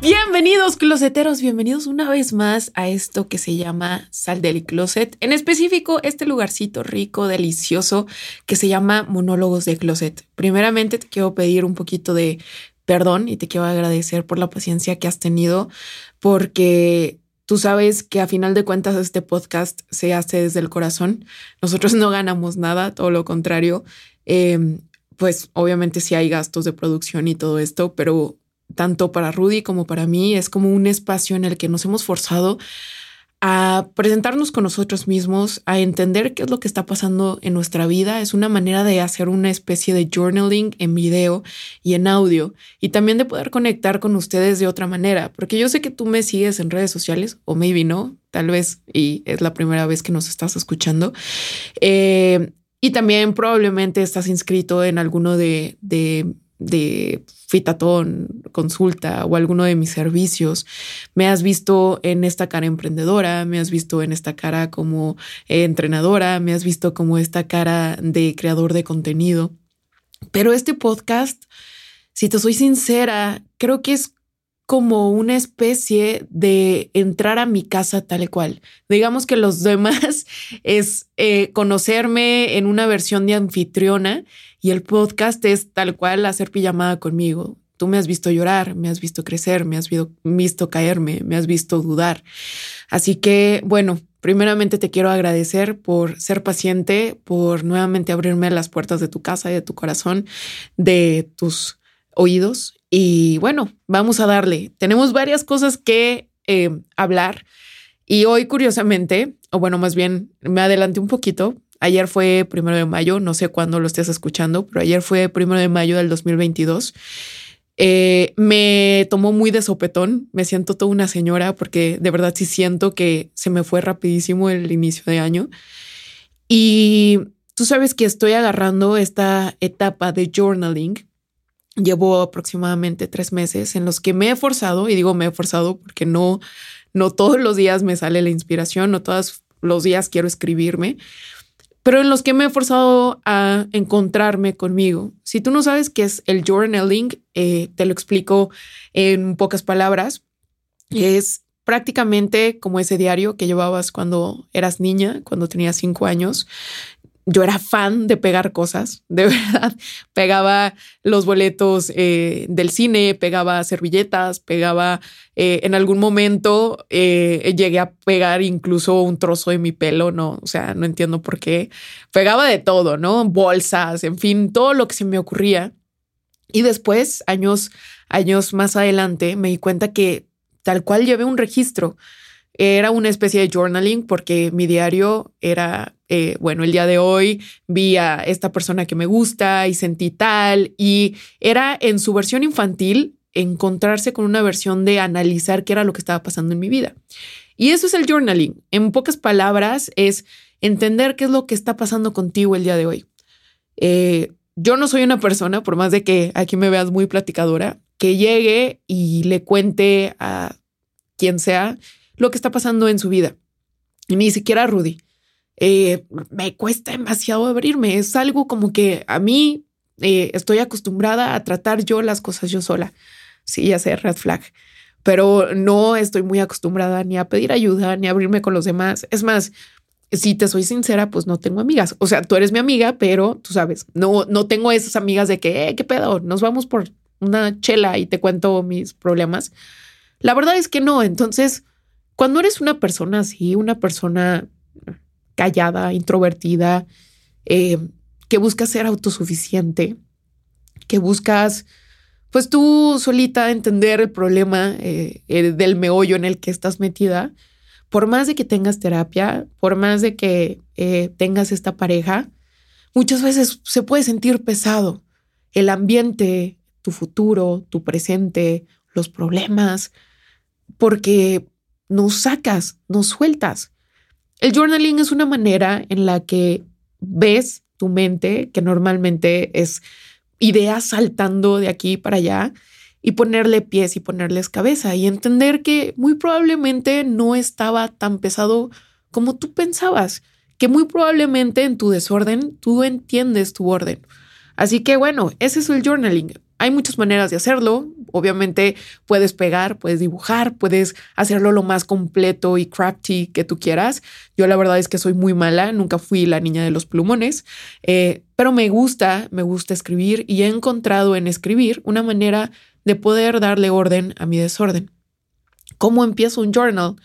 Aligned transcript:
Bienvenidos 0.00 0.76
closeteros, 0.76 1.40
bienvenidos 1.40 1.88
una 1.88 2.08
vez 2.08 2.32
más 2.32 2.70
a 2.74 2.88
esto 2.88 3.26
que 3.26 3.36
se 3.36 3.56
llama 3.56 4.06
Sal 4.12 4.40
del 4.40 4.64
Closet. 4.64 5.16
En 5.18 5.32
específico, 5.32 5.98
este 6.04 6.24
lugarcito 6.24 6.84
rico, 6.84 7.26
delicioso 7.26 8.06
que 8.46 8.54
se 8.54 8.68
llama 8.68 9.02
Monólogos 9.02 9.64
de 9.64 9.76
Closet. 9.76 10.24
Primeramente 10.36 10.98
te 10.98 11.08
quiero 11.08 11.34
pedir 11.34 11.64
un 11.64 11.74
poquito 11.74 12.14
de 12.14 12.38
perdón 12.84 13.28
y 13.28 13.36
te 13.36 13.48
quiero 13.48 13.66
agradecer 13.66 14.24
por 14.24 14.38
la 14.38 14.50
paciencia 14.50 15.00
que 15.00 15.08
has 15.08 15.18
tenido 15.18 15.68
porque 16.20 17.18
tú 17.44 17.58
sabes 17.58 18.04
que 18.04 18.20
a 18.20 18.28
final 18.28 18.54
de 18.54 18.64
cuentas 18.64 18.94
este 18.94 19.20
podcast 19.20 19.80
se 19.90 20.14
hace 20.14 20.40
desde 20.40 20.60
el 20.60 20.68
corazón. 20.68 21.24
Nosotros 21.60 21.94
no 21.94 22.08
ganamos 22.10 22.56
nada, 22.56 22.94
todo 22.94 23.10
lo 23.10 23.24
contrario. 23.24 23.82
Eh, 24.26 24.78
pues 25.18 25.50
obviamente 25.54 26.00
sí 26.00 26.14
hay 26.14 26.28
gastos 26.28 26.64
de 26.64 26.72
producción 26.72 27.26
y 27.26 27.34
todo 27.34 27.58
esto, 27.58 27.94
pero 27.94 28.37
tanto 28.74 29.12
para 29.12 29.32
Rudy 29.32 29.62
como 29.62 29.86
para 29.86 30.06
mí, 30.06 30.34
es 30.34 30.50
como 30.50 30.72
un 30.72 30.86
espacio 30.86 31.36
en 31.36 31.44
el 31.44 31.56
que 31.56 31.68
nos 31.68 31.84
hemos 31.84 32.04
forzado 32.04 32.58
a 33.40 33.90
presentarnos 33.94 34.50
con 34.50 34.64
nosotros 34.64 35.06
mismos, 35.06 35.62
a 35.64 35.78
entender 35.78 36.34
qué 36.34 36.42
es 36.42 36.50
lo 36.50 36.58
que 36.58 36.66
está 36.66 36.86
pasando 36.86 37.38
en 37.40 37.54
nuestra 37.54 37.86
vida. 37.86 38.20
Es 38.20 38.34
una 38.34 38.48
manera 38.48 38.82
de 38.82 39.00
hacer 39.00 39.28
una 39.28 39.48
especie 39.48 39.94
de 39.94 40.08
journaling 40.12 40.74
en 40.78 40.94
video 40.94 41.44
y 41.82 41.94
en 41.94 42.08
audio 42.08 42.54
y 42.80 42.88
también 42.88 43.16
de 43.16 43.24
poder 43.24 43.50
conectar 43.50 44.00
con 44.00 44.16
ustedes 44.16 44.58
de 44.58 44.66
otra 44.66 44.88
manera, 44.88 45.32
porque 45.32 45.58
yo 45.58 45.68
sé 45.68 45.80
que 45.80 45.90
tú 45.90 46.04
me 46.04 46.24
sigues 46.24 46.58
en 46.58 46.70
redes 46.70 46.90
sociales 46.90 47.38
o 47.44 47.54
maybe 47.54 47.84
no, 47.84 48.16
tal 48.32 48.48
vez 48.48 48.80
y 48.92 49.22
es 49.24 49.40
la 49.40 49.54
primera 49.54 49.86
vez 49.86 50.02
que 50.02 50.12
nos 50.12 50.28
estás 50.28 50.56
escuchando. 50.56 51.12
Eh, 51.80 52.50
y 52.80 52.90
también 52.90 53.34
probablemente 53.34 54.02
estás 54.02 54.26
inscrito 54.28 54.84
en 54.84 54.98
alguno 54.98 55.36
de, 55.36 55.78
de 55.80 56.34
de 56.58 57.24
Fitatón, 57.46 58.42
consulta 58.52 59.24
o 59.24 59.36
alguno 59.36 59.64
de 59.64 59.74
mis 59.74 59.90
servicios. 59.90 60.66
Me 61.14 61.26
has 61.28 61.42
visto 61.42 62.00
en 62.02 62.24
esta 62.24 62.48
cara 62.48 62.66
emprendedora, 62.66 63.44
me 63.44 63.58
has 63.58 63.70
visto 63.70 64.02
en 64.02 64.12
esta 64.12 64.36
cara 64.36 64.70
como 64.70 65.16
entrenadora, 65.46 66.40
me 66.40 66.52
has 66.52 66.64
visto 66.64 66.94
como 66.94 67.18
esta 67.18 67.46
cara 67.46 67.96
de 68.02 68.34
creador 68.36 68.72
de 68.72 68.84
contenido. 68.84 69.52
Pero 70.30 70.52
este 70.52 70.74
podcast, 70.74 71.44
si 72.12 72.28
te 72.28 72.38
soy 72.38 72.54
sincera, 72.54 73.42
creo 73.56 73.80
que 73.80 73.92
es 73.92 74.12
como 74.68 75.10
una 75.10 75.34
especie 75.34 76.26
de 76.28 76.90
entrar 76.92 77.38
a 77.38 77.46
mi 77.46 77.62
casa 77.62 78.02
tal 78.02 78.28
cual. 78.28 78.60
Digamos 78.86 79.24
que 79.24 79.36
los 79.36 79.62
demás 79.62 80.26
es 80.62 81.08
eh, 81.16 81.52
conocerme 81.54 82.58
en 82.58 82.66
una 82.66 82.86
versión 82.86 83.24
de 83.24 83.32
anfitriona 83.32 84.24
y 84.60 84.68
el 84.72 84.82
podcast 84.82 85.42
es 85.46 85.72
tal 85.72 85.96
cual 85.96 86.26
hacer 86.26 86.50
pijamada 86.50 87.00
conmigo. 87.00 87.56
Tú 87.78 87.88
me 87.88 87.96
has 87.96 88.06
visto 88.06 88.30
llorar, 88.30 88.74
me 88.74 88.90
has 88.90 89.00
visto 89.00 89.24
crecer, 89.24 89.64
me 89.64 89.78
has 89.78 89.88
visto, 90.22 90.68
caerme, 90.68 91.22
me 91.24 91.36
has 91.36 91.46
visto 91.46 91.80
dudar. 91.80 92.22
Así 92.90 93.16
que, 93.16 93.62
bueno, 93.64 93.98
primeramente 94.20 94.76
te 94.76 94.90
quiero 94.90 95.08
agradecer 95.08 95.80
por 95.80 96.20
ser 96.20 96.42
paciente, 96.42 97.18
por 97.24 97.64
nuevamente 97.64 98.12
abrirme 98.12 98.50
las 98.50 98.68
puertas 98.68 99.00
de 99.00 99.08
tu 99.08 99.22
casa 99.22 99.50
y 99.50 99.54
de 99.54 99.62
tu 99.62 99.74
corazón, 99.74 100.26
de 100.76 101.30
tus 101.36 101.80
oídos 102.14 102.77
y 102.90 103.38
bueno, 103.38 103.70
vamos 103.86 104.20
a 104.20 104.26
darle. 104.26 104.72
Tenemos 104.78 105.12
varias 105.12 105.44
cosas 105.44 105.76
que 105.78 106.28
eh, 106.46 106.70
hablar. 106.96 107.44
Y 108.06 108.24
hoy, 108.24 108.46
curiosamente, 108.46 109.36
o 109.50 109.58
bueno, 109.58 109.78
más 109.78 109.94
bien 109.94 110.32
me 110.40 110.60
adelanté 110.60 111.00
un 111.00 111.08
poquito. 111.08 111.54
Ayer 111.80 112.08
fue 112.08 112.46
primero 112.48 112.76
de 112.76 112.86
mayo, 112.86 113.20
no 113.20 113.34
sé 113.34 113.48
cuándo 113.48 113.78
lo 113.78 113.86
estés 113.86 114.08
escuchando, 114.08 114.66
pero 114.66 114.80
ayer 114.80 115.02
fue 115.02 115.28
primero 115.28 115.60
de 115.60 115.68
mayo 115.68 115.96
del 115.96 116.08
2022. 116.08 116.94
Eh, 117.76 118.32
me 118.36 119.06
tomó 119.10 119.30
muy 119.32 119.52
de 119.52 119.62
sopetón, 119.62 120.28
me 120.32 120.44
siento 120.44 120.74
toda 120.74 120.90
una 120.90 121.06
señora 121.06 121.54
porque 121.54 121.98
de 122.00 122.10
verdad 122.10 122.34
sí 122.34 122.44
siento 122.44 122.94
que 122.94 123.30
se 123.34 123.50
me 123.50 123.62
fue 123.62 123.80
rapidísimo 123.80 124.50
el 124.50 124.72
inicio 124.72 125.04
de 125.06 125.20
año. 125.20 125.48
Y 126.48 127.20
tú 127.54 127.66
sabes 127.66 127.94
que 127.94 128.06
estoy 128.06 128.32
agarrando 128.32 128.96
esta 128.96 129.54
etapa 129.60 130.12
de 130.12 130.32
journaling 130.34 131.07
Llevo 131.82 132.20
aproximadamente 132.20 133.08
tres 133.08 133.32
meses 133.32 133.76
en 133.76 133.84
los 133.84 134.00
que 134.00 134.12
me 134.12 134.30
he 134.30 134.36
forzado, 134.36 134.88
y 134.88 134.94
digo 134.94 135.14
me 135.14 135.26
he 135.26 135.30
forzado 135.30 135.78
porque 135.78 136.06
no, 136.06 136.40
no 136.92 137.10
todos 137.10 137.38
los 137.38 137.56
días 137.56 137.82
me 137.82 137.96
sale 137.96 138.20
la 138.20 138.30
inspiración, 138.30 138.90
no 138.90 139.02
todos 139.02 139.42
los 139.60 139.82
días 139.84 140.08
quiero 140.08 140.28
escribirme, 140.28 140.96
pero 141.82 142.00
en 142.00 142.10
los 142.10 142.22
que 142.22 142.34
me 142.34 142.44
he 142.44 142.50
forzado 142.50 143.20
a 143.24 143.66
encontrarme 143.72 144.54
conmigo. 144.54 145.12
Si 145.22 145.40
tú 145.40 145.50
no 145.50 145.62
sabes 145.62 145.88
qué 145.88 146.02
es 146.02 146.22
el 146.26 146.44
journaling, 146.44 147.22
eh, 147.34 147.68
te 147.74 147.86
lo 147.86 147.92
explico 147.92 148.50
en 148.92 149.36
pocas 149.36 149.62
palabras. 149.62 150.22
Es 150.90 151.44
prácticamente 151.64 152.58
como 152.60 152.80
ese 152.80 152.98
diario 152.98 153.36
que 153.36 153.46
llevabas 153.46 153.92
cuando 153.92 154.48
eras 154.52 154.80
niña, 154.80 155.20
cuando 155.24 155.48
tenías 155.48 155.76
cinco 155.76 156.06
años, 156.06 156.46
yo 157.30 157.42
era 157.42 157.58
fan 157.58 158.06
de 158.06 158.16
pegar 158.16 158.52
cosas, 158.52 159.04
de 159.08 159.26
verdad. 159.26 159.74
Pegaba 160.14 160.74
los 161.02 161.26
boletos 161.26 161.92
eh, 161.94 162.46
del 162.48 162.70
cine, 162.70 163.14
pegaba 163.14 163.62
servilletas, 163.64 164.40
pegaba 164.40 165.00
eh, 165.36 165.60
en 165.62 165.74
algún 165.74 165.98
momento 165.98 166.86
eh, 166.88 167.54
llegué 167.56 167.80
a 167.80 167.92
pegar 167.92 168.40
incluso 168.40 169.02
un 169.02 169.18
trozo 169.18 169.50
de 169.50 169.58
mi 169.58 169.72
pelo, 169.72 170.10
no, 170.10 170.38
o 170.42 170.46
sea, 170.46 170.72
no 170.74 170.86
entiendo 170.86 171.20
por 171.20 171.38
qué. 171.38 171.70
Pegaba 172.12 172.46
de 172.48 172.58
todo, 172.58 172.96
¿no? 172.96 173.26
Bolsas, 173.26 174.04
en 174.04 174.16
fin, 174.16 174.50
todo 174.50 174.72
lo 174.72 174.88
que 174.88 174.94
se 174.94 175.04
me 175.04 175.18
ocurría. 175.18 175.74
Y 176.50 176.62
después, 176.62 177.22
años, 177.26 177.70
años 178.08 178.54
más 178.54 178.74
adelante, 178.74 179.36
me 179.36 179.48
di 179.48 179.58
cuenta 179.58 179.92
que 179.92 180.26
tal 180.62 180.82
cual 180.82 181.04
llevé 181.04 181.24
un 181.24 181.36
registro. 181.36 181.98
Era 182.58 182.90
una 182.90 183.08
especie 183.08 183.40
de 183.40 183.48
journaling 183.48 184.06
porque 184.06 184.50
mi 184.52 184.66
diario 184.66 185.32
era 185.40 185.94
eh, 186.08 186.36
bueno, 186.40 186.64
el 186.64 186.72
día 186.72 186.86
de 186.86 186.98
hoy 186.98 187.42
vi 187.66 187.96
a 187.96 188.16
esta 188.16 188.50
persona 188.50 188.86
que 188.86 188.94
me 188.94 189.06
gusta 189.06 189.68
y 189.68 189.74
sentí 189.74 190.10
tal, 190.10 190.72
y 190.78 191.16
era 191.38 191.76
en 191.80 191.98
su 191.98 192.14
versión 192.14 192.42
infantil 192.42 193.16
encontrarse 193.34 194.12
con 194.12 194.24
una 194.24 194.42
versión 194.42 194.84
de 194.84 195.00
analizar 195.00 195.64
qué 195.64 195.74
era 195.74 195.84
lo 195.84 195.92
que 195.92 196.00
estaba 196.00 196.22
pasando 196.22 196.54
en 196.54 196.58
mi 196.58 196.68
vida. 196.68 196.94
Y 197.56 197.70
eso 197.70 197.86
es 197.86 197.94
el 197.94 198.06
journaling. 198.06 198.62
En 198.70 198.90
pocas 198.90 199.16
palabras, 199.16 199.90
es 199.96 200.24
entender 200.60 201.14
qué 201.14 201.24
es 201.24 201.30
lo 201.30 201.46
que 201.46 201.54
está 201.54 201.76
pasando 201.76 202.12
contigo 202.12 202.56
el 202.56 202.64
día 202.64 202.76
de 202.76 202.86
hoy. 202.86 203.04
Eh, 203.76 204.32
yo 204.56 204.76
no 204.76 204.88
soy 204.88 205.02
una 205.02 205.20
persona, 205.20 205.62
por 205.62 205.76
más 205.76 205.92
de 205.92 206.02
que 206.02 206.32
aquí 206.34 206.56
me 206.56 206.70
veas 206.70 206.90
muy 206.90 207.06
platicadora, 207.06 207.78
que 207.98 208.16
llegue 208.16 208.80
y 208.86 209.24
le 209.24 209.44
cuente 209.44 210.16
a 210.18 210.56
quien 211.16 211.38
sea 211.38 211.76
lo 212.18 212.30
que 212.30 212.38
está 212.38 212.50
pasando 212.50 212.88
en 212.88 212.98
su 212.98 213.08
vida. 213.08 213.36
Y 214.06 214.16
ni 214.16 214.30
siquiera 214.30 214.66
Rudy. 214.66 214.98
Eh, 215.56 216.04
me 216.30 216.54
cuesta 216.54 216.92
demasiado 216.92 217.46
abrirme. 217.46 217.98
Es 217.98 218.14
algo 218.14 218.46
como 218.46 218.72
que 218.72 219.04
a 219.08 219.18
mí 219.18 219.64
eh, 220.00 220.30
estoy 220.34 220.58
acostumbrada 220.58 221.34
a 221.34 221.44
tratar 221.44 221.84
yo 221.84 222.02
las 222.02 222.20
cosas 222.20 222.50
yo 222.50 222.62
sola. 222.62 222.92
Sí, 223.44 223.68
ya 223.68 223.78
sé, 223.78 223.96
red 223.96 224.14
flag, 224.14 224.42
pero 225.02 225.54
no 225.54 225.96
estoy 225.96 226.22
muy 226.22 226.38
acostumbrada 226.38 227.02
ni 227.02 227.16
a 227.16 227.28
pedir 227.28 227.50
ayuda 227.50 227.96
ni 227.96 228.06
a 228.06 228.10
abrirme 228.10 228.42
con 228.42 228.54
los 228.54 228.64
demás. 228.64 229.06
Es 229.10 229.22
más, 229.22 229.52
si 230.12 230.34
te 230.34 230.48
soy 230.48 230.62
sincera, 230.62 231.10
pues 231.10 231.26
no 231.26 231.38
tengo 231.38 231.60
amigas. 231.60 231.96
O 231.98 232.06
sea, 232.06 232.22
tú 232.22 232.36
eres 232.36 232.52
mi 232.52 232.58
amiga, 232.58 232.96
pero 232.98 233.36
tú 233.42 233.52
sabes, 233.52 233.86
no, 233.94 234.24
no 234.26 234.46
tengo 234.46 234.70
esas 234.70 234.96
amigas 234.96 235.28
de 235.28 235.40
que, 235.40 235.68
eh, 235.68 235.76
¿qué 235.76 235.84
pedo? 235.84 236.20
Nos 236.20 236.40
vamos 236.40 236.66
por 236.66 236.90
una 237.20 237.60
chela 237.60 237.98
y 237.98 238.06
te 238.06 238.20
cuento 238.20 238.62
mis 238.62 238.94
problemas. 238.94 239.52
La 240.20 240.34
verdad 240.34 240.56
es 240.56 240.68
que 240.68 240.80
no. 240.80 241.02
Entonces, 241.02 241.64
cuando 242.18 242.40
eres 242.40 242.60
una 242.60 242.80
persona 242.80 243.20
así, 243.20 243.54
una 243.54 243.78
persona 243.78 244.48
callada, 245.36 245.92
introvertida, 245.92 246.84
eh, 247.44 247.78
que 248.28 248.38
buscas 248.38 248.70
ser 248.70 248.86
autosuficiente, 248.86 249.94
que 250.88 250.98
buscas, 250.98 251.64
pues 252.30 252.50
tú 252.50 252.98
solita 252.98 253.52
entender 253.52 254.00
el 254.00 254.10
problema 254.10 254.74
eh, 254.80 255.22
del 255.28 255.76
meollo 255.76 256.16
en 256.16 256.24
el 256.24 256.38
que 256.38 256.50
estás 256.50 256.80
metida, 256.80 257.32
por 257.88 258.08
más 258.08 258.26
de 258.26 258.34
que 258.34 258.44
tengas 258.44 258.80
terapia, 258.80 259.46
por 259.60 259.76
más 259.76 260.02
de 260.02 260.16
que 260.16 260.60
eh, 260.76 261.10
tengas 261.18 261.52
esta 261.52 261.76
pareja, 261.76 262.28
muchas 262.96 263.22
veces 263.22 263.60
se 263.62 263.84
puede 263.84 264.02
sentir 264.02 264.42
pesado 264.42 265.04
el 265.52 265.68
ambiente, 265.68 266.58
tu 266.82 266.90
futuro, 266.90 267.64
tu 267.70 267.84
presente, 267.84 268.66
los 268.92 269.08
problemas, 269.08 269.92
porque 270.78 271.46
nos 271.88 272.22
sacas, 272.22 272.78
nos 272.88 273.08
sueltas. 273.08 273.72
El 274.40 274.52
journaling 274.52 274.98
es 274.98 275.12
una 275.12 275.26
manera 275.26 275.84
en 275.88 276.06
la 276.06 276.20
que 276.20 276.64
ves 277.00 277.64
tu 277.76 277.88
mente, 277.88 278.50
que 278.50 278.62
normalmente 278.62 279.58
es 279.60 279.82
ideas 280.38 280.84
saltando 280.84 281.58
de 281.58 281.68
aquí 281.68 281.96
para 281.96 282.16
allá, 282.16 282.52
y 283.00 283.12
ponerle 283.12 283.62
pies 283.62 283.96
y 283.96 284.00
ponerles 284.00 284.48
cabeza 284.48 284.94
y 284.94 285.06
entender 285.06 285.62
que 285.62 285.94
muy 285.96 286.14
probablemente 286.14 287.04
no 287.04 287.34
estaba 287.34 287.88
tan 287.88 288.18
pesado 288.18 288.70
como 289.10 289.36
tú 289.36 289.52
pensabas, 289.54 290.22
que 290.58 290.68
muy 290.68 290.84
probablemente 290.86 291.62
en 291.62 291.78
tu 291.78 291.90
desorden 291.90 292.56
tú 292.58 292.82
entiendes 292.82 293.52
tu 293.52 293.70
orden. 293.70 294.00
Así 294.56 294.80
que 294.80 294.96
bueno, 294.96 295.30
ese 295.38 295.60
es 295.60 295.70
el 295.70 295.82
journaling. 295.82 296.34
Hay 296.58 296.72
muchas 296.72 296.98
maneras 296.98 297.30
de 297.30 297.36
hacerlo. 297.36 297.86
Obviamente 298.10 298.74
puedes 299.06 299.32
pegar, 299.32 299.78
puedes 299.78 300.00
dibujar, 300.00 300.56
puedes 300.56 300.96
hacerlo 301.14 301.52
lo 301.52 301.62
más 301.62 301.84
completo 301.84 302.58
y 302.58 302.66
crafty 302.66 303.28
que 303.28 303.44
tú 303.44 303.58
quieras. 303.58 304.02
Yo 304.36 304.46
la 304.48 304.56
verdad 304.56 304.78
es 304.78 304.88
que 304.88 304.98
soy 304.98 305.14
muy 305.14 305.34
mala, 305.34 305.72
nunca 305.72 305.98
fui 305.98 306.26
la 306.26 306.40
niña 306.40 306.64
de 306.64 306.72
los 306.72 306.84
plumones, 306.84 307.44
eh, 307.82 308.24
pero 308.34 308.50
me 308.50 308.68
gusta, 308.68 309.28
me 309.30 309.42
gusta 309.42 309.72
escribir 309.72 310.24
y 310.26 310.42
he 310.42 310.48
encontrado 310.48 311.14
en 311.14 311.28
escribir 311.28 311.80
una 311.84 312.02
manera 312.02 312.50
de 312.84 312.96
poder 312.96 313.38
darle 313.38 313.70
orden 313.70 314.14
a 314.18 314.26
mi 314.26 314.38
desorden. 314.38 314.90
¿Cómo 315.78 316.02
empiezo 316.02 316.40
un 316.40 316.52
journal? 316.52 316.96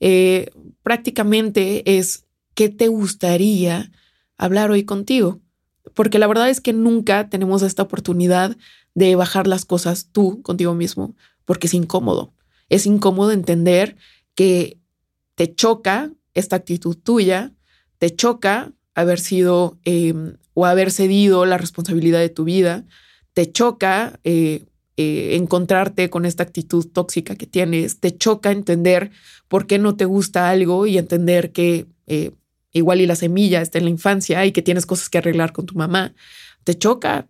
Eh, 0.00 0.50
prácticamente 0.82 1.98
es 1.98 2.26
qué 2.54 2.68
te 2.68 2.88
gustaría 2.88 3.90
hablar 4.36 4.70
hoy 4.70 4.84
contigo 4.84 5.40
porque 5.94 6.18
la 6.18 6.26
verdad 6.26 6.48
es 6.48 6.60
que 6.60 6.72
nunca 6.72 7.28
tenemos 7.28 7.62
esta 7.62 7.82
oportunidad 7.82 8.56
de 8.94 9.14
bajar 9.16 9.46
las 9.46 9.64
cosas 9.64 10.08
tú 10.12 10.42
contigo 10.42 10.74
mismo, 10.74 11.14
porque 11.44 11.66
es 11.66 11.74
incómodo. 11.74 12.34
Es 12.68 12.86
incómodo 12.86 13.32
entender 13.32 13.96
que 14.34 14.78
te 15.34 15.54
choca 15.54 16.12
esta 16.34 16.56
actitud 16.56 16.96
tuya, 16.96 17.52
te 17.98 18.14
choca 18.14 18.72
haber 18.94 19.20
sido 19.20 19.78
em, 19.84 20.36
o 20.54 20.66
haber 20.66 20.90
cedido 20.90 21.46
la 21.46 21.58
responsabilidad 21.58 22.18
de 22.18 22.28
tu 22.28 22.44
vida, 22.44 22.84
te 23.32 23.50
choca 23.50 24.18
eh, 24.24 24.64
eh, 24.96 25.36
encontrarte 25.36 26.10
con 26.10 26.24
esta 26.24 26.42
actitud 26.42 26.84
tóxica 26.92 27.36
que 27.36 27.46
tienes, 27.46 28.00
te 28.00 28.16
choca 28.16 28.50
entender 28.50 29.12
por 29.46 29.68
qué 29.68 29.78
no 29.78 29.96
te 29.96 30.04
gusta 30.04 30.50
algo 30.50 30.86
y 30.86 30.98
entender 30.98 31.52
que 31.52 31.86
eh, 32.08 32.32
igual 32.72 33.00
y 33.00 33.06
la 33.06 33.16
semilla 33.16 33.62
está 33.62 33.78
en 33.78 33.84
la 33.84 33.90
infancia 33.90 34.44
y 34.46 34.52
que 34.52 34.62
tienes 34.62 34.86
cosas 34.86 35.08
que 35.08 35.18
arreglar 35.18 35.52
con 35.52 35.66
tu 35.66 35.74
mamá, 35.74 36.14
te 36.64 36.76
choca, 36.76 37.28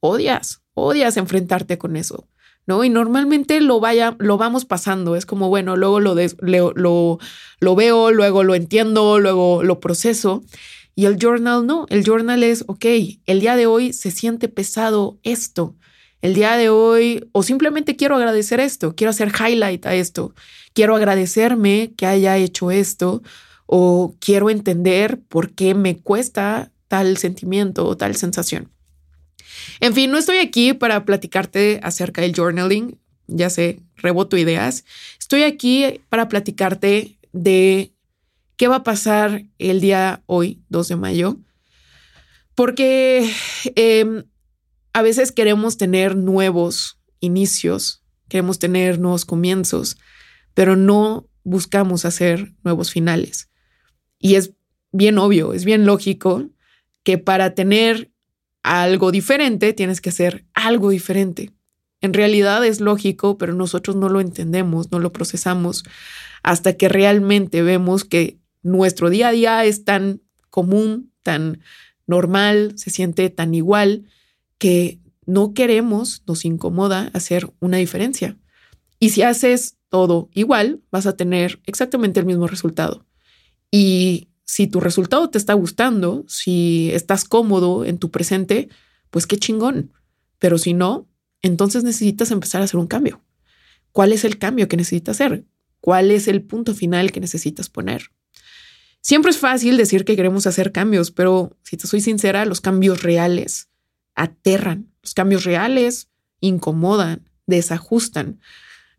odias, 0.00 0.62
odias 0.74 1.16
enfrentarte 1.16 1.78
con 1.78 1.96
eso. 1.96 2.28
¿no? 2.66 2.84
Y 2.84 2.90
normalmente 2.90 3.60
lo 3.60 3.80
vaya, 3.80 4.16
lo 4.18 4.36
vamos 4.36 4.64
pasando. 4.64 5.16
Es 5.16 5.26
como, 5.26 5.48
bueno, 5.48 5.76
luego 5.76 6.00
lo, 6.00 6.14
lo, 6.40 7.18
lo, 7.60 7.74
veo, 7.74 8.10
luego 8.12 8.44
lo 8.44 8.54
entiendo, 8.54 9.18
luego 9.18 9.62
lo 9.62 9.80
proceso. 9.80 10.44
Y 10.94 11.06
el 11.06 11.16
journal 11.18 11.66
no, 11.66 11.86
el 11.88 12.04
journal 12.04 12.42
es, 12.42 12.64
ok, 12.66 12.84
el 13.26 13.40
día 13.40 13.56
de 13.56 13.66
hoy 13.66 13.92
se 13.92 14.10
siente 14.10 14.48
pesado 14.48 15.18
esto. 15.22 15.76
El 16.20 16.34
día 16.34 16.56
de 16.56 16.68
hoy, 16.68 17.28
o 17.32 17.42
simplemente 17.42 17.96
quiero 17.96 18.14
agradecer 18.14 18.60
esto, 18.60 18.94
quiero 18.94 19.10
hacer 19.10 19.32
highlight 19.32 19.86
a 19.86 19.94
esto, 19.94 20.34
quiero 20.72 20.94
agradecerme 20.94 21.94
que 21.96 22.06
haya 22.06 22.36
hecho 22.36 22.70
esto, 22.70 23.22
o 23.74 24.14
quiero 24.20 24.50
entender 24.50 25.22
por 25.30 25.54
qué 25.54 25.74
me 25.74 25.98
cuesta 25.98 26.70
tal 26.88 27.16
sentimiento 27.16 27.86
o 27.86 27.96
tal 27.96 28.16
sensación. 28.16 28.70
En 29.80 29.94
fin, 29.94 30.10
no 30.10 30.18
estoy 30.18 30.40
aquí 30.40 30.74
para 30.74 31.06
platicarte 31.06 31.80
acerca 31.82 32.20
del 32.20 32.34
journaling, 32.34 32.98
ya 33.28 33.48
sé, 33.48 33.80
reboto 33.96 34.36
ideas. 34.36 34.84
Estoy 35.18 35.44
aquí 35.44 36.02
para 36.10 36.28
platicarte 36.28 37.18
de 37.32 37.94
qué 38.56 38.68
va 38.68 38.76
a 38.76 38.84
pasar 38.84 39.44
el 39.58 39.80
día 39.80 40.22
hoy, 40.26 40.60
2 40.68 40.88
de 40.88 40.96
mayo, 40.96 41.38
porque 42.54 43.26
em, 43.74 44.24
a 44.92 45.00
veces 45.00 45.32
queremos 45.32 45.78
tener 45.78 46.14
nuevos 46.14 47.00
inicios, 47.20 48.02
queremos 48.28 48.58
tener 48.58 48.98
nuevos 48.98 49.24
comienzos, 49.24 49.96
pero 50.52 50.76
no 50.76 51.26
buscamos 51.42 52.04
hacer 52.04 52.52
nuevos 52.64 52.90
finales. 52.90 53.48
Y 54.22 54.36
es 54.36 54.52
bien 54.92 55.18
obvio, 55.18 55.52
es 55.52 55.66
bien 55.66 55.84
lógico 55.84 56.48
que 57.02 57.18
para 57.18 57.54
tener 57.54 58.10
algo 58.62 59.10
diferente 59.10 59.72
tienes 59.72 60.00
que 60.00 60.10
hacer 60.10 60.46
algo 60.54 60.90
diferente. 60.90 61.50
En 62.00 62.14
realidad 62.14 62.64
es 62.64 62.80
lógico, 62.80 63.36
pero 63.36 63.52
nosotros 63.52 63.96
no 63.96 64.08
lo 64.08 64.20
entendemos, 64.20 64.92
no 64.92 65.00
lo 65.00 65.12
procesamos 65.12 65.84
hasta 66.44 66.74
que 66.74 66.88
realmente 66.88 67.62
vemos 67.62 68.04
que 68.04 68.38
nuestro 68.62 69.10
día 69.10 69.28
a 69.28 69.32
día 69.32 69.64
es 69.64 69.84
tan 69.84 70.22
común, 70.50 71.12
tan 71.24 71.60
normal, 72.06 72.74
se 72.76 72.90
siente 72.90 73.28
tan 73.28 73.54
igual 73.54 74.04
que 74.58 75.00
no 75.26 75.52
queremos, 75.52 76.22
nos 76.28 76.44
incomoda 76.44 77.10
hacer 77.12 77.52
una 77.58 77.78
diferencia. 77.78 78.36
Y 79.00 79.10
si 79.10 79.22
haces 79.22 79.78
todo 79.88 80.28
igual, 80.32 80.80
vas 80.92 81.06
a 81.06 81.16
tener 81.16 81.60
exactamente 81.66 82.20
el 82.20 82.26
mismo 82.26 82.46
resultado. 82.46 83.04
Y 83.72 84.28
si 84.44 84.66
tu 84.66 84.80
resultado 84.80 85.30
te 85.30 85.38
está 85.38 85.54
gustando, 85.54 86.24
si 86.28 86.90
estás 86.92 87.24
cómodo 87.24 87.84
en 87.84 87.98
tu 87.98 88.10
presente, 88.10 88.68
pues 89.10 89.26
qué 89.26 89.38
chingón. 89.38 89.92
Pero 90.38 90.58
si 90.58 90.74
no, 90.74 91.08
entonces 91.40 91.82
necesitas 91.82 92.30
empezar 92.30 92.60
a 92.60 92.64
hacer 92.64 92.78
un 92.78 92.86
cambio. 92.86 93.24
¿Cuál 93.90 94.12
es 94.12 94.24
el 94.24 94.38
cambio 94.38 94.68
que 94.68 94.76
necesitas 94.76 95.16
hacer? 95.16 95.46
¿Cuál 95.80 96.10
es 96.10 96.28
el 96.28 96.42
punto 96.42 96.74
final 96.74 97.12
que 97.12 97.20
necesitas 97.20 97.70
poner? 97.70 98.10
Siempre 99.00 99.30
es 99.30 99.38
fácil 99.38 99.76
decir 99.76 100.04
que 100.04 100.16
queremos 100.16 100.46
hacer 100.46 100.70
cambios, 100.70 101.10
pero 101.10 101.56
si 101.62 101.76
te 101.76 101.86
soy 101.86 102.00
sincera, 102.00 102.44
los 102.44 102.60
cambios 102.60 103.02
reales 103.02 103.68
aterran. 104.14 104.92
Los 105.02 105.14
cambios 105.14 105.44
reales 105.44 106.08
incomodan, 106.40 107.28
desajustan. 107.46 108.38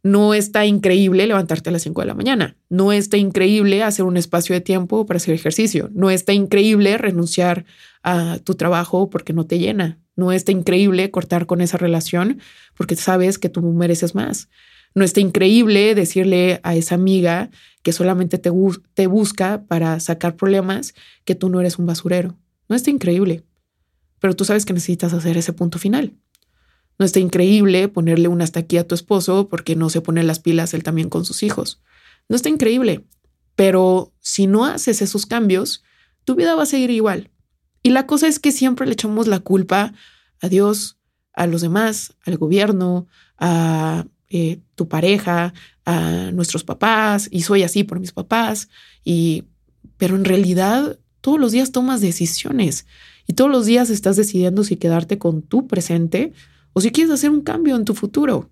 No 0.03 0.33
está 0.33 0.65
increíble 0.65 1.25
levantarte 1.25 1.69
a 1.69 1.72
las 1.72 1.83
5 1.83 2.01
de 2.01 2.07
la 2.07 2.13
mañana. 2.13 2.57
No 2.69 2.91
está 2.91 3.15
increíble 3.15 3.83
hacer 3.83 4.03
un 4.03 4.17
espacio 4.17 4.53
de 4.53 4.60
tiempo 4.60 5.05
para 5.05 5.17
hacer 5.17 5.33
ejercicio. 5.33 5.89
No 5.93 6.10
está 6.10 6.33
increíble 6.33 6.98
renunciar 6.98 7.65
a 8.03 8.39
tu 8.43 8.55
trabajo 8.55 9.10
porque 9.10 9.31
no 9.31 9.45
te 9.45 9.60
llena. 9.60 10.00
No 10.17 10.33
está 10.33 10.51
increíble 10.51 11.10
cortar 11.10 11.45
con 11.45 11.62
esa 11.62 11.77
relación 11.77 12.41
porque 12.75 12.98
sabes 12.98 13.39
que 13.39 13.48
tú 13.48 13.62
mereces 13.62 14.13
más. 14.13 14.50
No 14.93 15.05
está 15.05 15.22
increíble 15.22 15.95
decirle 15.95 16.60
a 16.63 16.75
esa 16.75 16.95
amiga 16.95 17.50
que 17.81 17.93
solamente 17.93 18.38
te, 18.38 18.51
te 18.93 19.07
busca 19.07 19.63
para 19.67 20.00
sacar 20.01 20.36
problemas 20.36 20.93
que 21.24 21.33
tú 21.33 21.50
no 21.50 21.62
eres 21.62 21.79
un 21.79 21.86
basurero. 21.86 22.38
No 22.67 22.75
está 22.75 22.89
increíble. 22.89 23.43
Pero 24.19 24.36
tú 24.36 24.43
sabes 24.43 24.65
que 24.65 24.74
necesitas 24.74 25.13
hacer 25.13 25.38
ese 25.38 25.53
punto 25.53 25.79
final. 25.79 26.13
No 27.00 27.05
está 27.05 27.19
increíble 27.19 27.88
ponerle 27.88 28.27
un 28.27 28.41
hasta 28.41 28.62
aquí 28.62 28.77
a 28.77 28.88
tu 28.88 28.95
esposo 28.95 29.50
porque 29.50 29.75
no 29.75 29.89
se 29.89 30.01
pone 30.01 30.23
las 30.23 30.39
pilas 30.39 30.73
él 30.73 30.83
también 30.83 31.09
con 31.09 31.25
sus 31.25 31.43
hijos. 31.43 31.81
No 32.29 32.35
está 32.35 32.50
increíble, 32.50 33.05
pero 33.55 34.13
si 34.19 34.47
no 34.47 34.65
haces 34.65 35.01
esos 35.01 35.25
cambios, 35.25 35.83
tu 36.23 36.35
vida 36.35 36.55
va 36.55 36.63
a 36.63 36.67
seguir 36.67 36.91
igual. 36.91 37.31
Y 37.81 37.89
la 37.89 38.05
cosa 38.05 38.27
es 38.27 38.39
que 38.39 38.51
siempre 38.51 38.85
le 38.85 38.93
echamos 38.93 39.27
la 39.27 39.39
culpa 39.39 39.93
a 40.41 40.50
Dios, 40.50 40.97
a 41.33 41.47
los 41.47 41.62
demás, 41.62 42.15
al 42.25 42.38
gobierno, 42.38 43.07
a 43.38 44.05
eh, 44.29 44.62
tu 44.75 44.88
pareja, 44.88 45.53
a 45.85 46.31
nuestros 46.31 46.63
papás, 46.63 47.27
y 47.29 47.41
soy 47.41 47.63
así 47.63 47.83
por 47.83 48.00
mis 48.00 48.12
papás, 48.12 48.69
y 49.03 49.43
pero 49.97 50.15
en 50.15 50.25
realidad 50.25 50.97
todos 51.21 51.39
los 51.39 51.51
días 51.51 51.71
tomas 51.71 52.01
decisiones 52.01 52.85
y 53.27 53.33
todos 53.33 53.51
los 53.51 53.65
días 53.65 53.89
estás 53.89 54.15
decidiendo 54.15 54.63
si 54.63 54.75
quedarte 54.75 55.17
con 55.17 55.41
tu 55.41 55.67
presente 55.67 56.33
o 56.73 56.81
si 56.81 56.91
quieres 56.91 57.13
hacer 57.13 57.29
un 57.29 57.41
cambio 57.41 57.75
en 57.75 57.85
tu 57.85 57.93
futuro. 57.93 58.51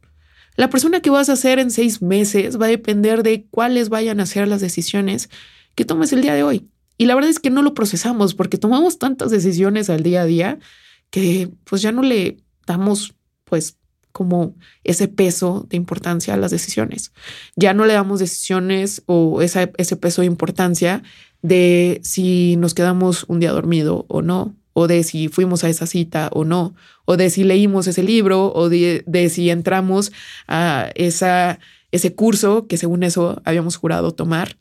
La 0.55 0.69
persona 0.69 1.01
que 1.01 1.09
vas 1.09 1.29
a 1.29 1.33
hacer 1.33 1.59
en 1.59 1.71
seis 1.71 2.01
meses 2.01 2.59
va 2.59 2.65
a 2.65 2.69
depender 2.69 3.23
de 3.23 3.45
cuáles 3.49 3.89
vayan 3.89 4.19
a 4.19 4.25
ser 4.25 4.47
las 4.47 4.61
decisiones 4.61 5.29
que 5.75 5.85
tomes 5.85 6.13
el 6.13 6.21
día 6.21 6.33
de 6.33 6.43
hoy. 6.43 6.69
Y 6.97 7.05
la 7.05 7.15
verdad 7.15 7.29
es 7.29 7.39
que 7.39 7.49
no 7.49 7.61
lo 7.61 7.73
procesamos 7.73 8.35
porque 8.35 8.57
tomamos 8.57 8.99
tantas 8.99 9.31
decisiones 9.31 9.89
al 9.89 10.03
día 10.03 10.21
a 10.21 10.25
día 10.25 10.59
que 11.09 11.49
pues 11.63 11.81
ya 11.81 11.91
no 11.91 12.03
le 12.03 12.37
damos 12.67 13.15
pues 13.45 13.77
como 14.11 14.55
ese 14.83 15.07
peso 15.07 15.65
de 15.69 15.77
importancia 15.77 16.33
a 16.33 16.37
las 16.37 16.51
decisiones. 16.51 17.13
Ya 17.55 17.73
no 17.73 17.85
le 17.85 17.93
damos 17.93 18.19
decisiones 18.19 19.03
o 19.05 19.41
ese 19.41 19.67
peso 19.67 20.21
de 20.21 20.27
importancia 20.27 21.01
de 21.41 22.01
si 22.03 22.55
nos 22.57 22.73
quedamos 22.73 23.25
un 23.27 23.39
día 23.39 23.51
dormido 23.51 24.05
o 24.09 24.21
no, 24.21 24.55
o 24.81 24.87
de 24.87 25.03
si 25.03 25.27
fuimos 25.27 25.63
a 25.63 25.69
esa 25.69 25.85
cita 25.85 26.29
o 26.33 26.43
no, 26.43 26.75
o 27.05 27.17
de 27.17 27.29
si 27.29 27.43
leímos 27.43 27.85
ese 27.87 28.01
libro, 28.03 28.51
o 28.53 28.67
de, 28.67 29.29
si 29.29 29.49
entramos 29.49 30.11
a 30.47 30.89
esa, 30.95 31.59
ese 31.91 32.15
curso 32.15 32.67
que 32.67 32.77
según 32.77 33.03
eso 33.03 33.41
habíamos 33.45 33.75
jurado 33.75 34.11
tomar. 34.11 34.57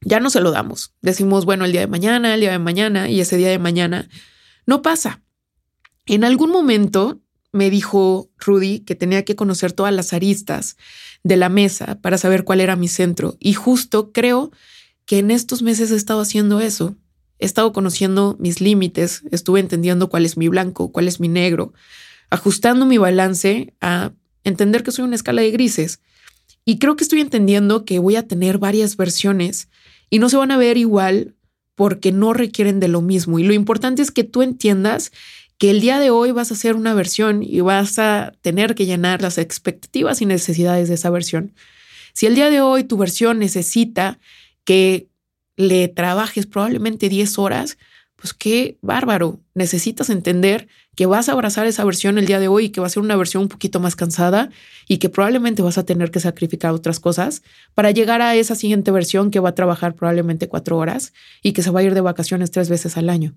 Ya 0.00 0.20
no 0.20 0.28
se 0.28 0.40
lo 0.40 0.50
damos. 0.50 0.92
Decimos, 1.02 1.44
bueno, 1.44 1.64
el 1.64 1.72
día 1.72 1.82
de 1.82 1.86
mañana, 1.86 2.34
el 2.34 2.40
día 2.40 2.50
de 2.50 2.58
mañana, 2.58 3.08
y 3.08 3.20
ese 3.20 3.36
día 3.36 3.48
de 3.48 3.58
mañana 3.58 4.08
no 4.66 4.82
pasa. 4.82 5.22
En 6.06 6.24
algún 6.24 6.50
momento 6.50 7.20
me 7.52 7.70
dijo 7.70 8.30
Rudy 8.38 8.80
que 8.80 8.96
tenía 8.96 9.24
que 9.24 9.36
conocer 9.36 9.72
todas 9.72 9.94
las 9.94 10.12
aristas 10.12 10.76
de 11.22 11.36
la 11.36 11.48
mesa 11.48 12.00
para 12.02 12.18
saber 12.18 12.42
cuál 12.44 12.60
era 12.60 12.74
mi 12.74 12.88
centro. 12.88 13.36
Y 13.38 13.54
justo 13.54 14.10
creo 14.12 14.50
que 15.06 15.20
en 15.20 15.30
estos 15.30 15.62
meses 15.62 15.92
he 15.92 15.96
estado 15.96 16.20
haciendo 16.20 16.60
eso. 16.60 16.96
He 17.44 17.46
estado 17.46 17.74
conociendo 17.74 18.38
mis 18.40 18.62
límites, 18.62 19.22
estuve 19.30 19.60
entendiendo 19.60 20.08
cuál 20.08 20.24
es 20.24 20.38
mi 20.38 20.48
blanco, 20.48 20.90
cuál 20.92 21.08
es 21.08 21.20
mi 21.20 21.28
negro, 21.28 21.74
ajustando 22.30 22.86
mi 22.86 22.96
balance 22.96 23.74
a 23.82 24.12
entender 24.44 24.82
que 24.82 24.92
soy 24.92 25.04
una 25.04 25.14
escala 25.14 25.42
de 25.42 25.50
grises. 25.50 26.00
Y 26.64 26.78
creo 26.78 26.96
que 26.96 27.04
estoy 27.04 27.20
entendiendo 27.20 27.84
que 27.84 27.98
voy 27.98 28.16
a 28.16 28.26
tener 28.26 28.56
varias 28.56 28.96
versiones 28.96 29.68
y 30.08 30.20
no 30.20 30.30
se 30.30 30.38
van 30.38 30.52
a 30.52 30.56
ver 30.56 30.78
igual 30.78 31.34
porque 31.74 32.12
no 32.12 32.32
requieren 32.32 32.80
de 32.80 32.88
lo 32.88 33.02
mismo. 33.02 33.38
Y 33.38 33.44
lo 33.44 33.52
importante 33.52 34.00
es 34.00 34.10
que 34.10 34.24
tú 34.24 34.40
entiendas 34.40 35.12
que 35.58 35.68
el 35.68 35.82
día 35.82 35.98
de 35.98 36.08
hoy 36.08 36.32
vas 36.32 36.50
a 36.50 36.54
hacer 36.54 36.76
una 36.76 36.94
versión 36.94 37.42
y 37.42 37.60
vas 37.60 37.98
a 37.98 38.32
tener 38.40 38.74
que 38.74 38.86
llenar 38.86 39.20
las 39.20 39.36
expectativas 39.36 40.22
y 40.22 40.24
necesidades 40.24 40.88
de 40.88 40.94
esa 40.94 41.10
versión. 41.10 41.52
Si 42.14 42.24
el 42.24 42.36
día 42.36 42.48
de 42.48 42.62
hoy 42.62 42.84
tu 42.84 42.96
versión 42.96 43.38
necesita 43.38 44.18
que 44.64 45.08
le 45.56 45.88
trabajes 45.88 46.46
probablemente 46.46 47.08
10 47.08 47.38
horas, 47.38 47.78
pues 48.16 48.32
qué 48.32 48.78
bárbaro. 48.80 49.40
Necesitas 49.54 50.10
entender 50.10 50.68
que 50.96 51.06
vas 51.06 51.28
a 51.28 51.32
abrazar 51.32 51.66
esa 51.66 51.84
versión 51.84 52.18
el 52.18 52.26
día 52.26 52.40
de 52.40 52.48
hoy 52.48 52.66
y 52.66 52.68
que 52.70 52.80
va 52.80 52.86
a 52.86 52.90
ser 52.90 53.02
una 53.02 53.16
versión 53.16 53.42
un 53.42 53.48
poquito 53.48 53.80
más 53.80 53.96
cansada 53.96 54.50
y 54.88 54.98
que 54.98 55.08
probablemente 55.08 55.62
vas 55.62 55.78
a 55.78 55.84
tener 55.84 56.10
que 56.10 56.20
sacrificar 56.20 56.72
otras 56.72 57.00
cosas 57.00 57.42
para 57.74 57.90
llegar 57.90 58.22
a 58.22 58.34
esa 58.36 58.54
siguiente 58.54 58.90
versión 58.90 59.30
que 59.30 59.40
va 59.40 59.50
a 59.50 59.54
trabajar 59.54 59.94
probablemente 59.94 60.48
cuatro 60.48 60.78
horas 60.78 61.12
y 61.42 61.52
que 61.52 61.62
se 61.62 61.70
va 61.70 61.80
a 61.80 61.82
ir 61.82 61.94
de 61.94 62.00
vacaciones 62.00 62.50
tres 62.50 62.68
veces 62.68 62.96
al 62.96 63.10
año. 63.10 63.34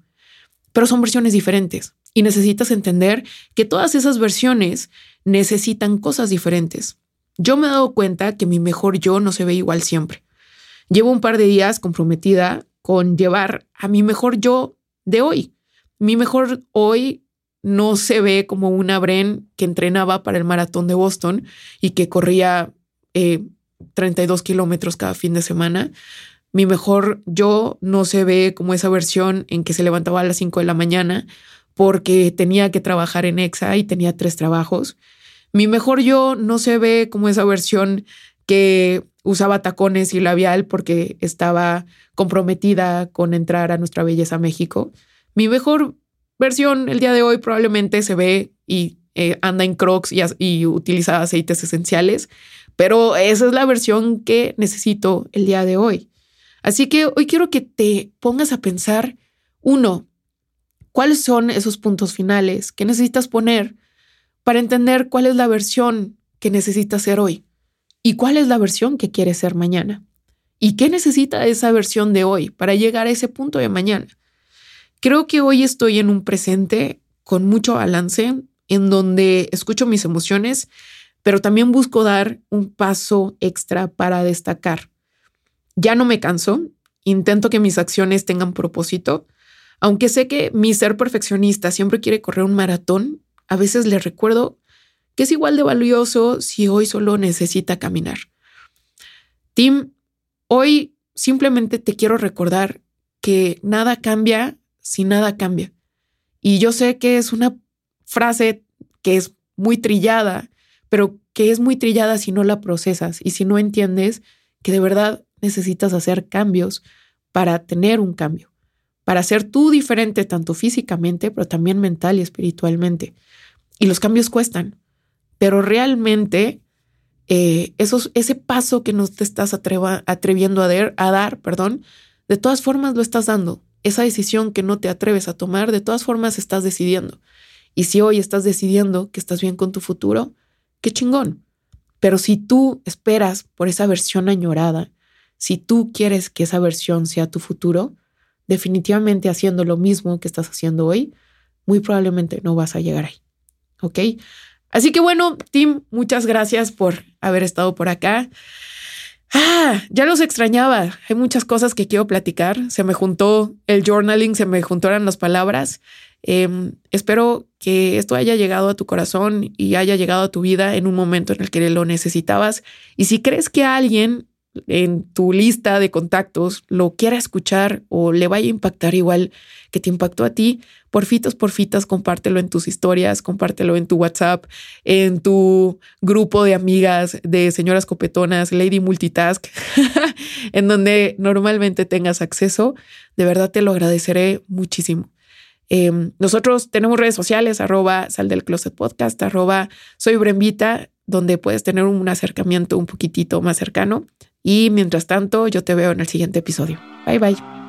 Pero 0.73 0.85
son 0.85 1.01
versiones 1.01 1.33
diferentes 1.33 1.95
y 2.13 2.21
necesitas 2.21 2.71
entender 2.71 3.23
que 3.55 3.65
todas 3.65 3.95
esas 3.95 4.19
versiones 4.19 4.89
necesitan 5.25 5.97
cosas 5.97 6.29
diferentes. 6.29 6.97
Yo 7.37 7.57
me 7.57 7.67
he 7.67 7.69
dado 7.69 7.93
cuenta 7.93 8.37
que 8.37 8.45
mi 8.45 8.59
mejor 8.59 8.99
yo 8.99 9.19
no 9.19 9.31
se 9.31 9.45
ve 9.45 9.53
igual 9.53 9.81
siempre. 9.81 10.23
Llevo 10.89 11.11
un 11.11 11.21
par 11.21 11.37
de 11.37 11.45
días 11.45 11.79
comprometida 11.79 12.65
con 12.81 13.17
llevar 13.17 13.65
a 13.73 13.87
mi 13.87 14.03
mejor 14.03 14.39
yo 14.39 14.77
de 15.05 15.21
hoy. 15.21 15.53
Mi 15.99 16.15
mejor 16.15 16.63
hoy 16.71 17.23
no 17.63 17.97
se 17.97 18.21
ve 18.21 18.45
como 18.47 18.69
una 18.69 18.99
Bren 18.99 19.49
que 19.55 19.65
entrenaba 19.65 20.23
para 20.23 20.37
el 20.37 20.45
maratón 20.45 20.87
de 20.87 20.93
Boston 20.93 21.43
y 21.81 21.91
que 21.91 22.07
corría 22.07 22.71
32 23.13 24.39
eh, 24.39 24.43
kilómetros 24.43 24.95
cada 24.95 25.13
fin 25.13 25.33
de 25.33 25.41
semana. 25.41 25.91
Mi 26.53 26.65
mejor 26.65 27.21
yo 27.25 27.77
no 27.81 28.05
se 28.05 28.23
ve 28.23 28.53
como 28.55 28.73
esa 28.73 28.89
versión 28.89 29.45
en 29.49 29.63
que 29.63 29.73
se 29.73 29.83
levantaba 29.83 30.21
a 30.21 30.23
las 30.23 30.37
5 30.37 30.61
de 30.61 30.65
la 30.65 30.73
mañana 30.73 31.27
porque 31.73 32.31
tenía 32.31 32.71
que 32.71 32.79
trabajar 32.79 33.25
en 33.25 33.39
EXA 33.39 33.75
y 33.75 33.83
tenía 33.83 34.15
tres 34.15 34.35
trabajos. 34.35 34.97
Mi 35.51 35.67
mejor 35.67 36.01
yo 36.01 36.35
no 36.35 36.57
se 36.59 36.77
ve 36.77 37.09
como 37.11 37.29
esa 37.29 37.43
versión 37.43 38.05
que 38.45 39.03
usaba 39.27 39.61
tacones 39.61 40.13
y 40.13 40.21
labial 40.21 40.65
porque 40.65 41.17
estaba 41.19 41.85
comprometida 42.15 43.07
con 43.07 43.33
entrar 43.33 43.73
a 43.73 43.77
nuestra 43.77 44.03
belleza 44.03 44.37
México. 44.37 44.93
Mi 45.35 45.49
mejor 45.49 45.95
versión 46.39 46.87
el 46.87 47.01
día 47.01 47.11
de 47.11 47.23
hoy 47.23 47.37
probablemente 47.37 48.01
se 48.03 48.15
ve 48.15 48.53
y 48.65 48.99
eh, 49.15 49.37
anda 49.41 49.65
en 49.65 49.75
crocs 49.75 50.13
y, 50.13 50.21
y 50.39 50.65
utiliza 50.65 51.21
aceites 51.21 51.61
esenciales, 51.61 52.29
pero 52.77 53.17
esa 53.17 53.47
es 53.47 53.51
la 53.51 53.65
versión 53.65 54.21
que 54.21 54.55
necesito 54.57 55.27
el 55.33 55.45
día 55.45 55.65
de 55.65 55.75
hoy. 55.75 56.09
Así 56.63 56.87
que 56.87 57.07
hoy 57.07 57.27
quiero 57.27 57.49
que 57.49 57.59
te 57.59 58.13
pongas 58.21 58.53
a 58.53 58.61
pensar, 58.61 59.17
uno, 59.59 60.07
¿cuáles 60.93 61.21
son 61.21 61.49
esos 61.49 61.77
puntos 61.77 62.13
finales 62.13 62.71
que 62.71 62.85
necesitas 62.85 63.27
poner 63.27 63.75
para 64.43 64.59
entender 64.59 65.09
cuál 65.09 65.25
es 65.25 65.35
la 65.35 65.47
versión 65.47 66.17
que 66.39 66.49
necesitas 66.49 67.01
ser 67.01 67.19
hoy? 67.19 67.43
Y 68.07 68.13
cuál 68.13 68.37
es 68.37 68.47
la 68.47 68.57
versión 68.57 68.97
que 68.97 69.11
quiere 69.11 69.33
ser 69.33 69.53
mañana. 69.53 70.01
¿Y 70.59 70.77
qué 70.77 70.87
necesita 70.87 71.45
esa 71.45 71.73
versión 71.73 72.13
de 72.13 72.23
hoy 72.23 72.49
para 72.49 72.73
llegar 72.73 73.05
a 73.05 73.09
ese 73.09 73.27
punto 73.27 73.59
de 73.59 73.67
mañana? 73.67 74.07
Creo 75.01 75.27
que 75.27 75.41
hoy 75.41 75.61
estoy 75.61 75.99
en 75.99 76.09
un 76.09 76.23
presente 76.23 77.01
con 77.25 77.45
mucho 77.45 77.73
balance, 77.73 78.33
en 78.69 78.89
donde 78.89 79.49
escucho 79.51 79.85
mis 79.85 80.05
emociones, 80.05 80.69
pero 81.21 81.41
también 81.41 81.73
busco 81.73 82.05
dar 82.05 82.39
un 82.49 82.73
paso 82.73 83.35
extra 83.41 83.89
para 83.89 84.23
destacar. 84.23 84.89
Ya 85.75 85.93
no 85.93 86.05
me 86.05 86.21
canso, 86.21 86.61
intento 87.03 87.49
que 87.49 87.59
mis 87.59 87.77
acciones 87.77 88.23
tengan 88.23 88.53
propósito, 88.53 89.27
aunque 89.81 90.07
sé 90.07 90.29
que 90.29 90.49
mi 90.53 90.73
ser 90.73 90.95
perfeccionista 90.95 91.71
siempre 91.71 91.99
quiere 91.99 92.21
correr 92.21 92.45
un 92.45 92.55
maratón, 92.55 93.21
a 93.49 93.57
veces 93.57 93.85
le 93.85 93.99
recuerdo 93.99 94.59
que 95.17 95.23
es 95.23 95.31
igual 95.31 95.57
de 95.57 95.63
valioso 95.63 96.41
si 96.41 96.67
hoy 96.67 96.85
solo 96.85 97.17
necesita 97.17 97.79
caminar. 97.79 98.19
Tim, 99.55 99.93
hoy 100.47 100.95
simplemente 101.15 101.79
te 101.79 101.95
quiero 101.95 102.19
recordar 102.19 102.81
que 103.19 103.59
nada 103.63 103.95
cambia 103.95 104.59
si 104.79 105.05
nada 105.05 105.35
cambia. 105.35 105.73
Y 106.39 106.59
yo 106.59 106.71
sé 106.71 106.99
que 106.99 107.17
es 107.17 107.33
una 107.33 107.57
frase 108.05 108.63
que 109.01 109.17
es 109.17 109.33
muy 109.55 109.79
trillada, 109.79 110.51
pero 110.87 111.19
que 111.33 111.49
es 111.49 111.59
muy 111.59 111.77
trillada 111.77 112.19
si 112.19 112.31
no 112.31 112.43
la 112.43 112.61
procesas 112.61 113.17
y 113.23 113.31
si 113.31 113.43
no 113.43 113.57
entiendes 113.57 114.21
que 114.61 114.71
de 114.71 114.79
verdad 114.79 115.25
necesitas 115.41 115.93
hacer 115.93 116.29
cambios 116.29 116.83
para 117.31 117.65
tener 117.65 117.99
un 117.99 118.13
cambio, 118.13 118.53
para 119.03 119.23
ser 119.23 119.45
tú 119.45 119.71
diferente 119.71 120.25
tanto 120.25 120.53
físicamente, 120.53 121.31
pero 121.31 121.47
también 121.47 121.79
mental 121.79 122.19
y 122.19 122.21
espiritualmente. 122.21 123.15
Y 123.79 123.87
los 123.87 123.99
cambios 123.99 124.29
cuestan 124.29 124.77
pero 125.37 125.61
realmente 125.61 126.61
eh, 127.27 127.73
ese 127.77 128.35
paso 128.35 128.83
que 128.83 128.93
no 128.93 129.07
te 129.07 129.23
estás 129.23 129.53
atreviendo 129.53 130.63
a, 130.63 130.67
a 130.97 131.11
dar, 131.11 131.39
perdón, 131.39 131.83
de 132.27 132.37
todas 132.37 132.61
formas 132.61 132.95
lo 132.95 133.01
estás 133.01 133.25
dando. 133.25 133.63
Esa 133.83 134.03
decisión 134.03 134.51
que 134.51 134.63
no 134.63 134.79
te 134.79 134.89
atreves 134.89 135.27
a 135.27 135.33
tomar, 135.33 135.71
de 135.71 135.81
todas 135.81 136.03
formas 136.03 136.37
estás 136.37 136.63
decidiendo. 136.63 137.19
Y 137.75 137.85
si 137.85 138.01
hoy 138.01 138.17
estás 138.17 138.43
decidiendo 138.43 139.11
que 139.11 139.19
estás 139.19 139.41
bien 139.41 139.55
con 139.55 139.71
tu 139.71 139.81
futuro, 139.81 140.33
qué 140.81 140.91
chingón. 140.91 141.43
Pero 141.99 142.17
si 142.17 142.37
tú 142.37 142.81
esperas 142.85 143.43
por 143.55 143.67
esa 143.67 143.85
versión 143.87 144.29
añorada, 144.29 144.91
si 145.37 145.57
tú 145.57 145.91
quieres 145.93 146.29
que 146.29 146.43
esa 146.43 146.59
versión 146.59 147.05
sea 147.05 147.29
tu 147.29 147.39
futuro, 147.39 147.95
definitivamente 148.47 149.29
haciendo 149.29 149.63
lo 149.63 149.77
mismo 149.77 150.19
que 150.19 150.27
estás 150.27 150.49
haciendo 150.49 150.85
hoy, 150.85 151.13
muy 151.65 151.79
probablemente 151.79 152.41
no 152.43 152.55
vas 152.55 152.75
a 152.75 152.79
llegar 152.79 153.05
ahí. 153.05 153.15
¿Ok? 153.81 153.99
Así 154.71 154.91
que 154.91 154.99
bueno, 154.99 155.37
Tim, 155.51 155.81
muchas 155.91 156.25
gracias 156.25 156.71
por 156.71 157.03
haber 157.21 157.43
estado 157.43 157.75
por 157.75 157.89
acá. 157.89 158.29
Ah, 159.33 159.83
ya 159.89 160.05
los 160.05 160.21
extrañaba. 160.21 160.97
Hay 161.09 161.15
muchas 161.15 161.45
cosas 161.45 161.75
que 161.75 161.87
quiero 161.87 162.07
platicar. 162.07 162.71
Se 162.71 162.83
me 162.83 162.93
juntó 162.93 163.55
el 163.67 163.83
journaling, 163.83 164.35
se 164.35 164.45
me 164.45 164.61
juntaron 164.61 165.05
las 165.05 165.17
palabras. 165.17 165.81
Em, 166.23 166.73
espero 166.91 167.47
que 167.59 167.97
esto 167.97 168.15
haya 168.15 168.35
llegado 168.35 168.69
a 168.69 168.75
tu 168.75 168.85
corazón 168.85 169.53
y 169.57 169.75
haya 169.75 169.95
llegado 169.95 170.23
a 170.23 170.31
tu 170.31 170.41
vida 170.41 170.75
en 170.75 170.87
un 170.87 170.95
momento 170.95 171.33
en 171.33 171.41
el 171.41 171.49
que 171.49 171.69
lo 171.69 171.85
necesitabas. 171.85 172.63
Y 172.95 173.05
si 173.05 173.21
crees 173.21 173.49
que 173.49 173.63
alguien 173.63 174.27
en 174.67 175.03
tu 175.13 175.33
lista 175.33 175.79
de 175.79 175.91
contactos 175.91 176.63
lo 176.67 176.95
quiera 176.95 177.17
escuchar 177.17 177.83
o 177.89 178.11
le 178.11 178.27
vaya 178.27 178.47
a 178.47 178.49
impactar 178.49 178.95
igual 178.95 179.31
que 179.71 179.79
te 179.79 179.89
impactó 179.89 180.23
a 180.23 180.31
ti, 180.31 180.61
porfitas, 180.89 181.35
porfitas, 181.35 181.85
compártelo 181.85 182.39
en 182.39 182.49
tus 182.49 182.67
historias, 182.67 183.21
compártelo 183.21 183.75
en 183.75 183.87
tu 183.87 183.97
WhatsApp, 183.97 184.45
en 184.83 185.19
tu 185.19 185.79
grupo 186.01 186.43
de 186.43 186.53
amigas 186.53 187.19
de 187.23 187.51
señoras 187.51 187.85
copetonas, 187.85 188.51
Lady 188.51 188.79
Multitask, 188.79 189.47
en 190.53 190.67
donde 190.67 191.15
normalmente 191.19 191.85
tengas 191.85 192.21
acceso. 192.21 192.75
De 193.15 193.25
verdad 193.25 193.51
te 193.51 193.61
lo 193.61 193.71
agradeceré 193.71 194.43
muchísimo. 194.47 195.09
Em, 195.69 196.11
nosotros 196.17 196.71
tenemos 196.71 196.97
redes 196.97 197.15
sociales, 197.15 197.59
arroba 197.59 198.09
sal 198.09 198.29
del 198.29 198.43
closet 198.43 198.73
podcast, 198.73 199.21
arroba 199.21 199.69
soy 199.97 200.15
Brembita, 200.15 200.89
donde 201.05 201.37
puedes 201.37 201.63
tener 201.63 201.83
un 201.83 202.07
acercamiento 202.07 202.77
un 202.77 202.85
poquitito 202.85 203.41
más 203.41 203.57
cercano. 203.57 204.05
Y 204.49 204.69
mientras 204.69 205.07
tanto, 205.07 205.49
yo 205.49 205.65
te 205.65 205.75
veo 205.75 205.91
en 205.91 205.99
el 205.99 206.07
siguiente 206.07 206.39
episodio. 206.39 206.79
Bye 207.05 207.19
bye. 207.19 207.66